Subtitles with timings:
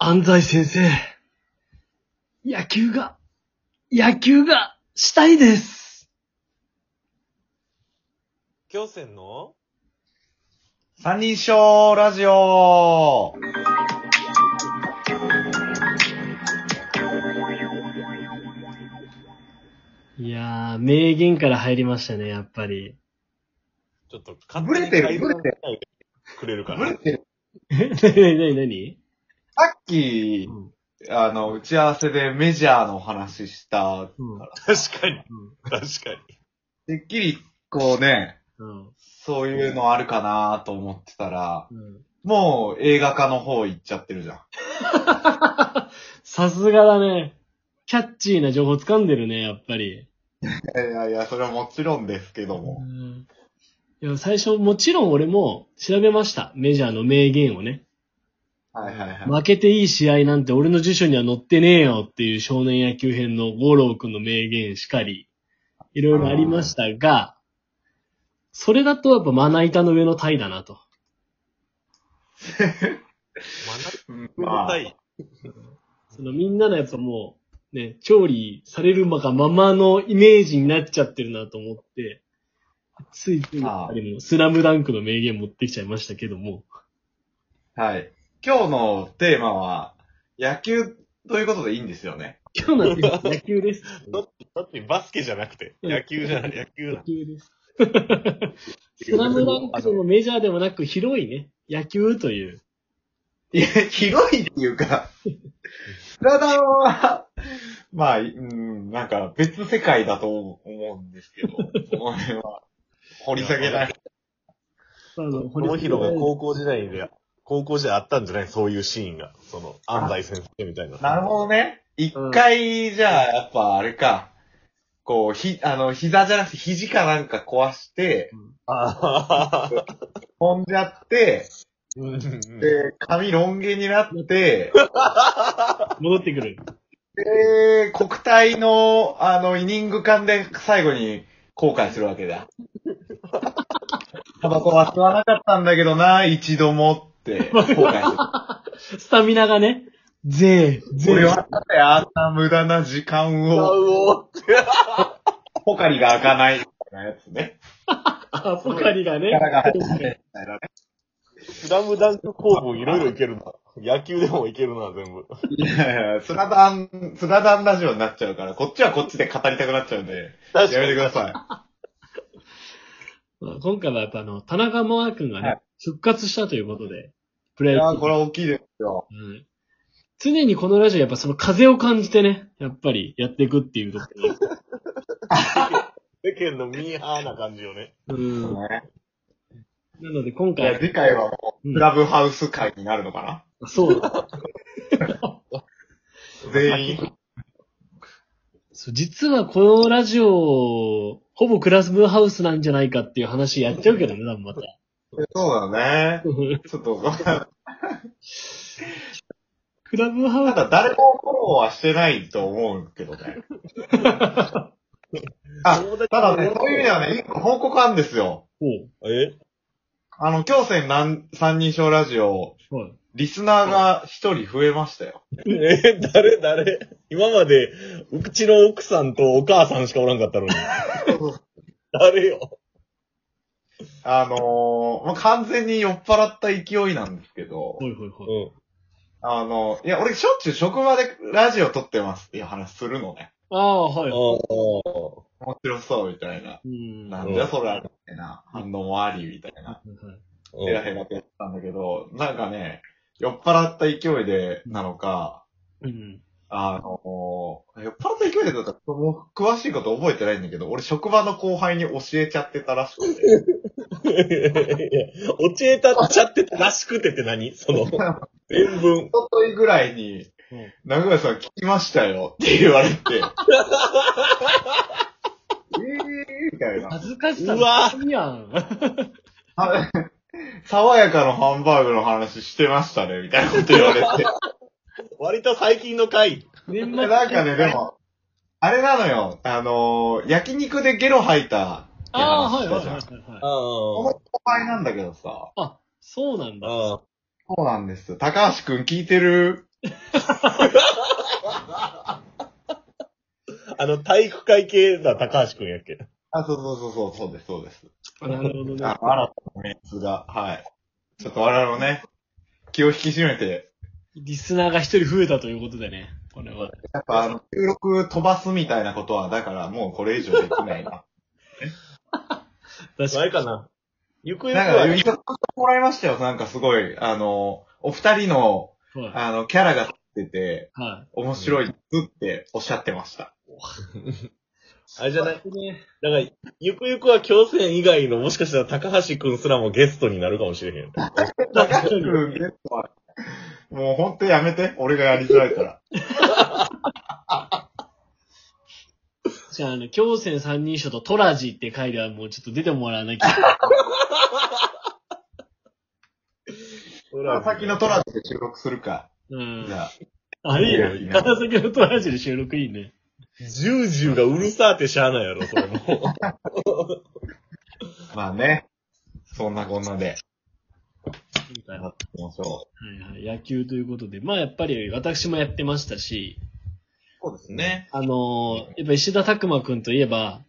[0.00, 0.88] 安西先生。
[2.44, 3.16] 野球が、
[3.90, 6.08] 野球がしたいです。
[8.68, 9.56] 京戦の？
[11.02, 13.34] 三人称ラジオ
[20.16, 22.94] いやー、名言から入りましたね、やっぱり。
[24.10, 25.58] ちょっと勝ブレてる手にブレてる
[26.38, 26.86] くれるかな。
[26.86, 27.26] ブレてる
[27.68, 28.98] なになになに
[29.58, 30.48] さっき、
[31.10, 34.38] あの、打ち合わせでメジャーの話した、うん。
[34.38, 35.16] 確かに。
[35.28, 35.56] うん。
[35.64, 36.10] 確か
[36.86, 36.98] に。
[36.98, 38.88] てっきり、こうね、うん。
[39.24, 42.00] そういうのあるかなと思ってたら、うん。
[42.22, 44.40] もう映画化の方行っちゃってるじゃん。
[46.22, 47.34] さすがだね。
[47.86, 50.06] キャッチーな情報掴んでるね、やっぱり。
[50.42, 50.46] い
[50.76, 52.78] やいや、それはもちろんですけども。
[52.80, 53.26] うん
[54.00, 56.52] いや、最初、もちろん俺も調べました。
[56.54, 57.82] メジャーの名言をね。
[58.80, 59.18] はいはいはい。
[59.28, 65.28] 負けていい試合なんて俺の辞書には載ってねえよっていう少年野球編の五郎くんの名言しかり、
[65.94, 67.36] いろいろありましたが、
[68.52, 70.78] それだとやっぱまな板の上のタイだなと。
[74.08, 74.96] うんままあ、たい。
[76.10, 77.36] そのみんなのやっぱも
[77.72, 82.22] う、ね、調理されるがままのイメージになっちゃってるなと思って、
[83.12, 86.64] ついついやっぱりもうスラムダンクの名言持ってきちゃいましたけども。
[87.74, 88.12] はい。
[88.48, 89.94] 今日のテーマは、
[90.38, 90.96] 野球
[91.28, 92.40] ということでいいんですよね。
[92.54, 93.82] 今日のテーマ野球です。
[94.10, 97.02] だって、だってバスケじゃなくて、野球じゃない、野球野だ。
[97.02, 97.52] 球です。
[99.04, 102.62] スラムダンクのメジャーでもなく広いね、野球という。
[103.52, 105.10] いや、広いっていうか、
[106.06, 107.26] スラダンは、
[107.92, 111.54] まあ、うん、なんか別世界だと思うんですけど、
[111.90, 112.62] その辺は、
[113.26, 113.92] 掘り下げない。
[115.18, 117.10] あの、このヒロが高校時代で、
[117.48, 118.48] 高校時代あったんじゃない？
[118.48, 119.32] そういうシーンが。
[119.50, 120.98] その、安西先生みたいな。
[120.98, 121.80] なるほどね。
[121.96, 124.28] 一回、じゃあ、やっぱあれか、
[125.02, 128.30] こう、ひ、あの、膝じゃなくて肘かなんか壊して、
[128.66, 129.70] ああ。
[130.38, 131.48] 飛んじゃって、
[131.96, 134.70] うんうんうんで、髪ロン毛になって、
[136.00, 136.56] 戻ってくる。
[137.14, 142.46] で、国体の、あの、イニング間で最後に後悔するわけだ。
[144.42, 147.50] タバコは吸わなかったんだけどな、一度もって。
[148.98, 149.84] スタミナがね、
[150.24, 151.28] ぜー、ぜ俺ー。
[151.28, 151.46] は
[151.80, 154.28] あんな無駄な時間を、う
[155.64, 157.58] おポカリが開かないみたいなやつね。
[157.86, 159.30] あ、 ポカリがね。
[159.30, 160.60] 力が入らないみたいなね。
[161.40, 163.52] スラムダンク構文いろいろいけるな。
[163.76, 165.26] 野球でもいけるな、全部。
[165.50, 171.32] いやいや、スラダン、スラダンラジオになっちゃうから、こっちはこっちで語りたくなっちゃうんで、確やめてください。
[173.40, 177.12] まあ今回はやっぱあの、田中真央君がね、はい復活したということで、
[177.58, 178.00] プロいや野球。
[178.00, 179.06] これは大きいですよ。
[179.10, 179.44] うん
[180.20, 184.32] 常にこのラジオやっぱその風を感じてね、やっぱりやっていくっていうところ
[186.22, 187.94] で世間のミーハーな感じよね。
[188.08, 188.54] うん。
[188.54, 188.82] ね
[190.00, 194.28] なので今いや、回、次回はもう、うんクラブハウス会になるのかそうだ。
[194.98, 195.40] な
[196.52, 197.12] 全員。
[198.72, 204.60] そう実はこのラジオ、ほぼクラスブハウスなんじゃないかっていう話やっちゃうけどね、多分また。
[205.34, 206.22] そうだね。
[206.68, 207.48] ちょっと、た
[209.84, 213.38] クラブハウス、だ誰もフォローはしてないと思うけどね。
[215.64, 218.46] あ、ただね、そういう意味ではね、一個報告あるんですよ。
[218.60, 218.66] ほ
[219.08, 219.38] え？
[220.18, 222.76] あの、京戦なん三人称ラジオ、う。
[222.76, 222.92] はい。
[223.14, 225.22] リスナーが一人増えましたよ。
[225.46, 226.90] え、誰誰？
[227.08, 227.72] 今まで、
[228.12, 230.52] うちの奥さんとお母さんしかおらんかったのに。
[231.92, 232.57] 誰よ？
[234.02, 238.44] あのー、まあ、完全に酔っ払った勢いなんですけどほ、いほいほい。
[238.44, 238.50] うん。
[239.20, 243.32] あの、いや、俺しょっちゅう職場でラジオ撮ってますっていう話するのね。
[243.50, 244.10] ああ、はい。
[244.10, 244.14] あ
[245.40, 246.60] 面白そうみたいな。
[246.64, 247.08] うん。
[247.08, 249.70] なんだよ、それみたいな反応もあり、みたいな。
[249.70, 249.82] あ。
[250.66, 252.82] ヘラヘラってやってたんだけど、なんかね、
[253.18, 255.44] 酔っ払った勢いでなのか、
[255.82, 256.20] うん。
[256.50, 263.22] あの、酔っ払った勢いでだったら、もう詳しいこと覚えてないんだけど、俺職場の後輩に教えちゃってたらしくて。
[264.04, 265.06] いや、
[265.38, 267.54] 教えたっちゃってたらしくてって何？
[267.54, 267.84] その、
[268.48, 269.06] 全文。
[269.06, 273.22] 一昨日ぐらいにうん、長谷さん聞きましたよって言われて、 えー
[276.52, 276.88] みたいな。
[276.90, 278.48] 恥ずかしさうわいやん。
[279.56, 279.90] あ
[280.64, 284.06] 爽やかのハンバーグの話してましたね、みたいなこと言われて。
[285.18, 286.46] 割と最近の回。
[286.66, 287.66] 年でなんかね、で。
[287.66, 287.98] も、
[288.60, 292.94] あれなのよ、あのー焼肉でゲロ吐いたああ、話はいしたじゃん。
[292.94, 293.38] はいはいはい。
[293.38, 296.66] あこの後輩なんだけどさ、あ、そうなんだ。
[296.68, 296.70] あ。
[296.70, 297.04] そ
[297.58, 298.16] うなんです。
[298.16, 299.66] 高橋くん聞いてる？
[303.80, 305.98] あの、体育会系だ、高橋くんやっけ？
[306.30, 307.86] あ、そうそうそうそう、そうです、そうです。
[308.20, 308.84] なるほどね。
[308.84, 310.64] あの、新たなメンツが、はい。
[311.22, 312.02] ちょっと我々もね、
[312.72, 313.70] 気を引き締めて、
[314.16, 316.08] リスナーが一人増えたということでね。
[316.34, 316.70] これは。
[316.92, 321.04] やっぱあの、収録飛ばすみたいなことは、だからもうこれ以上できないな。
[322.98, 323.68] 確かあれかな。
[324.24, 325.10] ゆくゆくなんか、は、言って
[325.56, 326.98] もらいましたよ、なんかすごい。
[326.98, 329.02] あの、お二人の、に。
[329.02, 329.12] はい。
[329.14, 333.34] あの、キャラが立ってて、は面白いっておっしゃってました。
[335.00, 335.34] あれじゃない？
[335.36, 335.44] だか
[336.02, 336.20] ら、
[336.60, 340.92] ゆくゆくは京戦以外のもしかしたら高橋くんすらもゲストになるかもしれへん。
[340.92, 341.10] 高
[341.82, 342.90] 橋君ゲストは、
[343.70, 345.80] もうほんとやめて、俺がやりづらいから。
[349.58, 353.58] じゃあ、あの、京戦三人称とトラジって回ではもうちょっと出てもらわなきゃ。
[357.10, 359.10] 川崎のトラジで収録するか。
[359.30, 359.74] うんじ。
[359.74, 359.90] ゃ
[360.44, 360.44] あ。
[360.44, 361.08] あ、いいいいねね。
[361.08, 362.94] 川崎のトラジで収録いいね。
[363.40, 365.74] ジュージューがうるさーってしゃあないやろ、それも。
[368.14, 368.68] まあね。
[369.24, 370.14] そんなこんなで、
[371.66, 372.62] やっていきましょは
[373.18, 373.38] いはい。
[373.38, 374.20] 野球ということで。
[374.20, 376.48] まあやっぱり私もやってましたし、う。
[377.20, 377.88] そうですね。
[377.92, 380.42] あのーやっぱ石田拓馬くんといえば、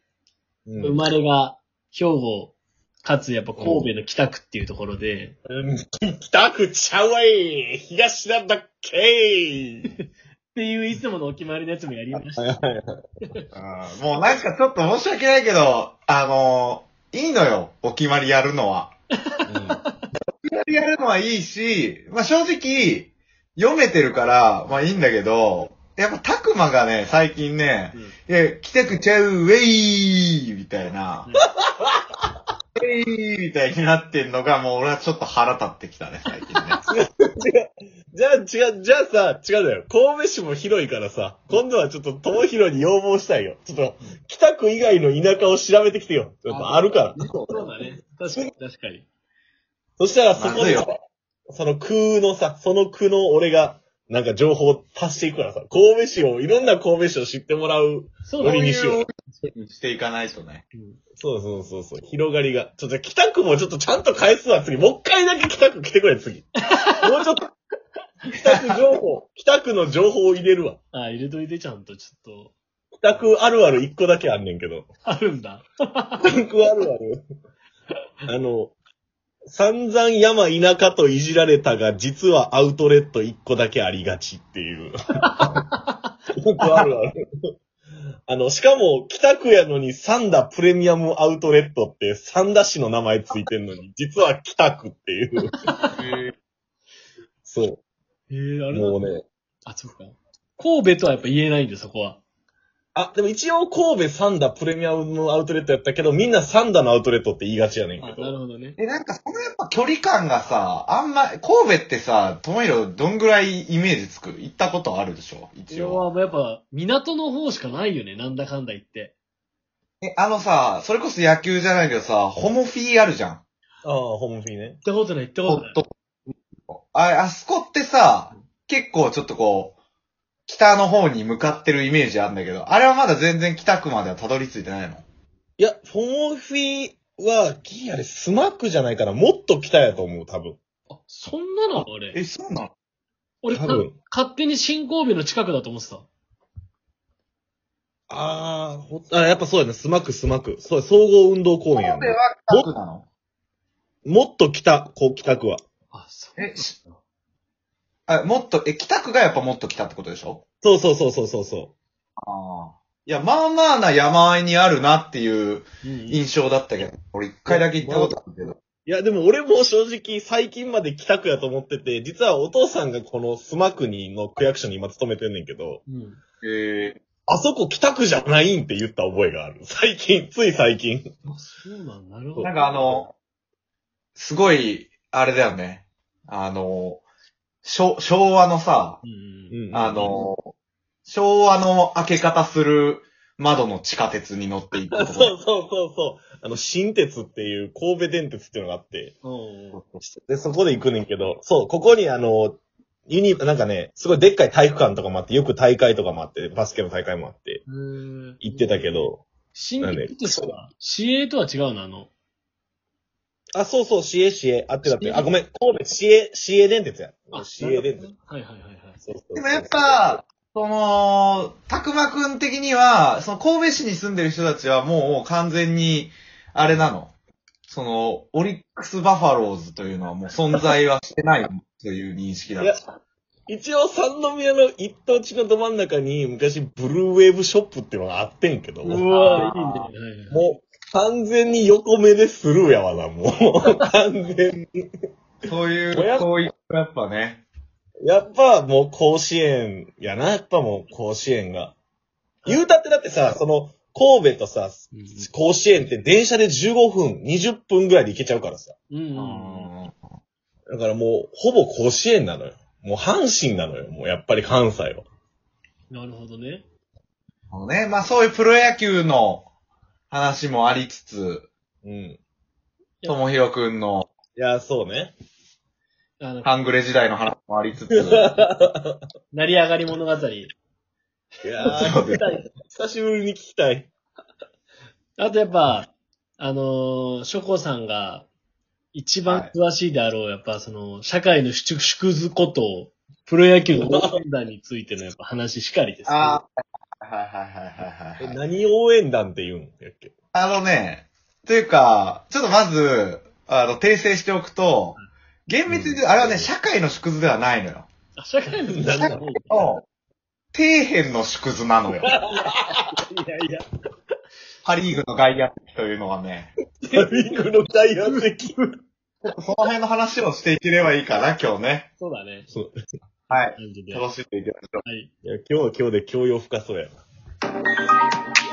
[0.67, 1.57] うん生まれが
[1.91, 2.53] 兵庫、
[3.01, 9.91] かつやっぱ神戸の北区っていうところで、うん北区ちゃうわい東なんだっけっ
[10.55, 12.59] ていういつものお決まりのやつもやりました。
[13.53, 18.91] あーもうなんかちょっと申し訳ないけど、あのーいいのよ、お決まりやるのは。
[19.09, 23.11] お決まりやるのはいいし、まあ正直、
[23.59, 37.71] 読めてるから、まあいいんだけど、やっぱたくまがね、最近ね、うんいや、来たくちゃう、ウェイみたいな、ウェイみたいになってんのが、もう俺はちょっと腹立ってきたね、最近ね。
[38.13, 39.83] じゃあ違う、じゃあさ、違うだよ。
[39.89, 43.57] 神戸市も広いからさ、今度はちょっと友広に要望したいよ。
[43.65, 43.97] ちょっと、
[44.27, 46.31] 北区以外の田舎を調べてきてよ。
[46.41, 47.25] ちょっとあるから。
[47.27, 47.99] そうだね。
[48.17, 49.05] 確かに、確かに。
[49.97, 50.77] そしたらそこで
[51.51, 53.78] その区のさ、その区の俺が、
[54.09, 58.09] なんか情報を足していくからさ、神戸市を、いろんな神戸市を知ってもらう。
[58.23, 58.57] そうだね。
[58.57, 60.65] 無理にしようそういうしていかないとね。
[60.73, 60.81] うん
[61.21, 62.71] そうそうそうそう、広がりが。
[62.77, 64.77] ちょっと北区もちょっとちゃんと返すわ、次。
[64.77, 66.45] もう一回だけ北区来てくれ、次。
[67.11, 67.49] もうちょっと、
[68.31, 70.77] 北区情報、北区の情報を入れるわ。
[70.93, 72.53] あ、入れといてちゃんと、ちょっと。
[72.99, 74.85] 北区あるある一個だけあんねんけど。
[75.03, 75.61] あるんだ。
[75.77, 77.23] 北区あるある。
[78.29, 78.71] あの、
[79.47, 84.93] 散々山田舎といじられたが、実はアウトレット一個だけありがちっていう。
[84.93, 87.29] 北区あるある。
[88.27, 95.51] あの、しかも、北区やのに三田プレミアムアウトレットって三田市の名前ついてんのに、実は北区っていう。
[97.43, 97.79] そ
[98.29, 98.73] えー、あう。
[98.73, 99.23] れなもうね。
[99.65, 100.03] あ、そっか。
[100.57, 102.19] 神戸とはやっぱ言えないんだよ、そこは。
[103.01, 108.21] あ、でも一応神戸三田プレミアムアウトレットやったけど、みんな三田のアウトレットって言いがちやねんあけど。
[108.21, 108.75] なるほどね。
[108.77, 114.31] え、なんかそのやっぱ距離感がさ、あんま、神戸ってさ、ともひろどんぐらいイメージつく？
[114.39, 115.49] 行ったことあるでしょ？
[115.55, 115.85] い一応。
[115.85, 119.15] やもうやっぱ、港の方しかないよね、なんだかんだ言って。
[120.01, 123.31] え、あのさ、それこそ野球じゃないけどさ、ホモフィーあるじゃん。
[123.31, 123.43] あ
[123.85, 124.65] あ、ホームフィーね。
[124.65, 125.73] 行ったことない、行ったことない。
[125.73, 126.85] ホット。
[126.93, 128.33] あ、あそこってさ、
[128.67, 129.78] 結構ちょっとこう、
[130.51, 134.97] 北の方に向かってるイメージあるんだけど、あれはまだ全然北区まではたどり着いてないの？
[135.59, 139.13] いや、ホームフィーは、ギリあれ、須磨区じゃないかな。
[139.13, 140.57] もっと北やと思う、多分。
[140.89, 141.85] あ、そんなの？
[141.87, 142.13] あれ。
[142.15, 142.71] え、そうなの？
[143.43, 143.93] 俺、か多分。
[144.09, 145.99] 勝手に新神戸の近くだと思ってた。
[148.07, 149.73] あーほあ、やっぱそうやね。
[149.73, 150.57] 須磨区、須磨区。
[150.59, 151.99] そうや、総合運動公園やね。
[151.99, 153.05] 神戸は北区なの？
[154.05, 155.57] もっと北、こう、北区は。
[155.91, 156.41] あ、そう。
[156.43, 156.81] えし
[158.11, 160.47] あ、もっと、え、北区がやっぱもっと北ってことでしょ？
[160.63, 161.75] そうそうそうそうそうそ
[162.15, 162.75] ああ。
[163.05, 168.51] いや、まあまあな山あいにあるなっていう印象だったけど、俺一回だけ行ったことあるけど。
[168.51, 168.57] う。
[168.85, 176.01] いや、でも俺も正直、最近まで北区やと思ってて、実はお父さんがこのスマックにの区役所に今勤めてんねんけど、うん。
[176.47, 177.01] へえ。
[177.27, 179.61] あそこ北区じゃないんって言った覚えがある。
[179.63, 181.03] 最近、つい最近。
[181.25, 182.17] あ、そうなんだ。
[182.17, 182.43] なるほど。
[182.43, 183.15] なんかあの、
[184.15, 185.85] すごい、あれだよね。
[186.27, 186.99] あの、
[187.63, 189.01] 昭昭和のさ。
[189.73, 190.37] あの、
[191.03, 193.01] 昭和の開け方する
[193.37, 196.37] 窓の地下鉄に乗っていくとこ そうそうそうそう。
[196.41, 199.71] あの、新鉄っていう、神戸電鉄っていうのがあって、うん。
[199.71, 199.83] うん
[200.27, 202.55] で、そこで行くねんけど、そう、ここにあの、
[203.07, 212.09] ユニ、なんかね、すごいでっかい体育館とかもあって、よく大会とかもあって、バスケの大会もあって、行ってたけど、新鉄とは、市営とは違うの、あの。
[213.55, 214.65] あ、そうそう、市営市営。
[214.67, 215.13] あってだって。
[215.13, 217.11] あ、ごめん、神戸市営、市営電鉄や。
[217.43, 218.05] 市営電鉄。
[218.27, 218.75] はいはいはいはい。
[218.97, 226.11] そうそうそうでもやっ、ぱ、その、たくまくん的には、その神戸市に住んでる人たちはもう完全に、
[226.53, 227.11] あれなの。
[227.67, 231.47] その、オリックスバファローズというのはもう存在はしてない
[231.81, 232.73] という認識だいや、
[233.47, 240.29] 一応三宮の一等地のど真ん中に昔ブルーウェーブショップっていうのがあってんけど、うもわいいね。
[240.31, 243.31] もう完全に横目でスルーやわな、も
[243.65, 243.77] う。
[243.91, 244.89] 完全に。
[245.47, 247.45] そういう親、そういう、やっぱね。
[248.03, 251.75] やっぱもう甲子園やな、やっぱもう甲子園が。
[252.45, 258.73] 言うたってだってさ、その、神戸とさ、うん甲子園って電車で15分、20分ぐらいで行けちゃうからさ。
[258.91, 259.93] うんうん。
[260.71, 262.53] だからもう、ほぼ甲子園なのよ。
[262.81, 265.03] もう阪神なのよ、もうやっぱり関西は。
[265.91, 266.63] なるほどね。
[267.51, 269.48] あのね、まあそういうプロ野球の
[270.09, 271.49] 話もありつつ、
[271.85, 272.19] うん。
[273.03, 275.15] ともひろくんのいや、そうね。
[276.21, 277.89] あの、半グレ時代の話もありつつ、
[279.31, 280.11] 成り上がり物語。
[280.11, 280.17] い
[281.47, 283.89] やー、久しぶりに聞きたい。
[285.17, 285.89] あとやっぱ、
[286.37, 288.25] あのー、ショコさんが
[288.93, 292.91] 一番詳しいであろう、やっぱその、社会の縮縮図こと、
[293.25, 296.17] プロ野球の応援団についてのやっぱ話しかりです、ね。
[296.17, 296.49] ああ、
[296.99, 298.35] はいはいはいはいはい。
[298.35, 300.11] 何応援団って言うんやっけ？
[300.33, 301.09] あのね、
[301.47, 304.95] というか、ちょっとまず、あの、訂正しておくと、
[305.47, 307.85] 厳密に言うと、あれはね、社会の縮図ではないのよ。
[308.17, 309.31] あ社会のなんだ方が
[310.55, 312.01] 底辺の縮図なのよ。
[312.03, 313.59] いやいや、
[314.63, 316.53] パリーグの外野席というのはね。
[316.55, 318.53] パリーグの大学席？
[319.21, 321.91] その辺の話をしていければいいかな、今日ね。
[321.97, 322.43] そうだね。
[322.47, 322.71] そう
[323.31, 323.55] はい。
[323.93, 324.89] 楽しんでいきましょう。
[324.89, 325.01] はい。
[325.01, 328.48] いや、今日は今日で教養深そうやな。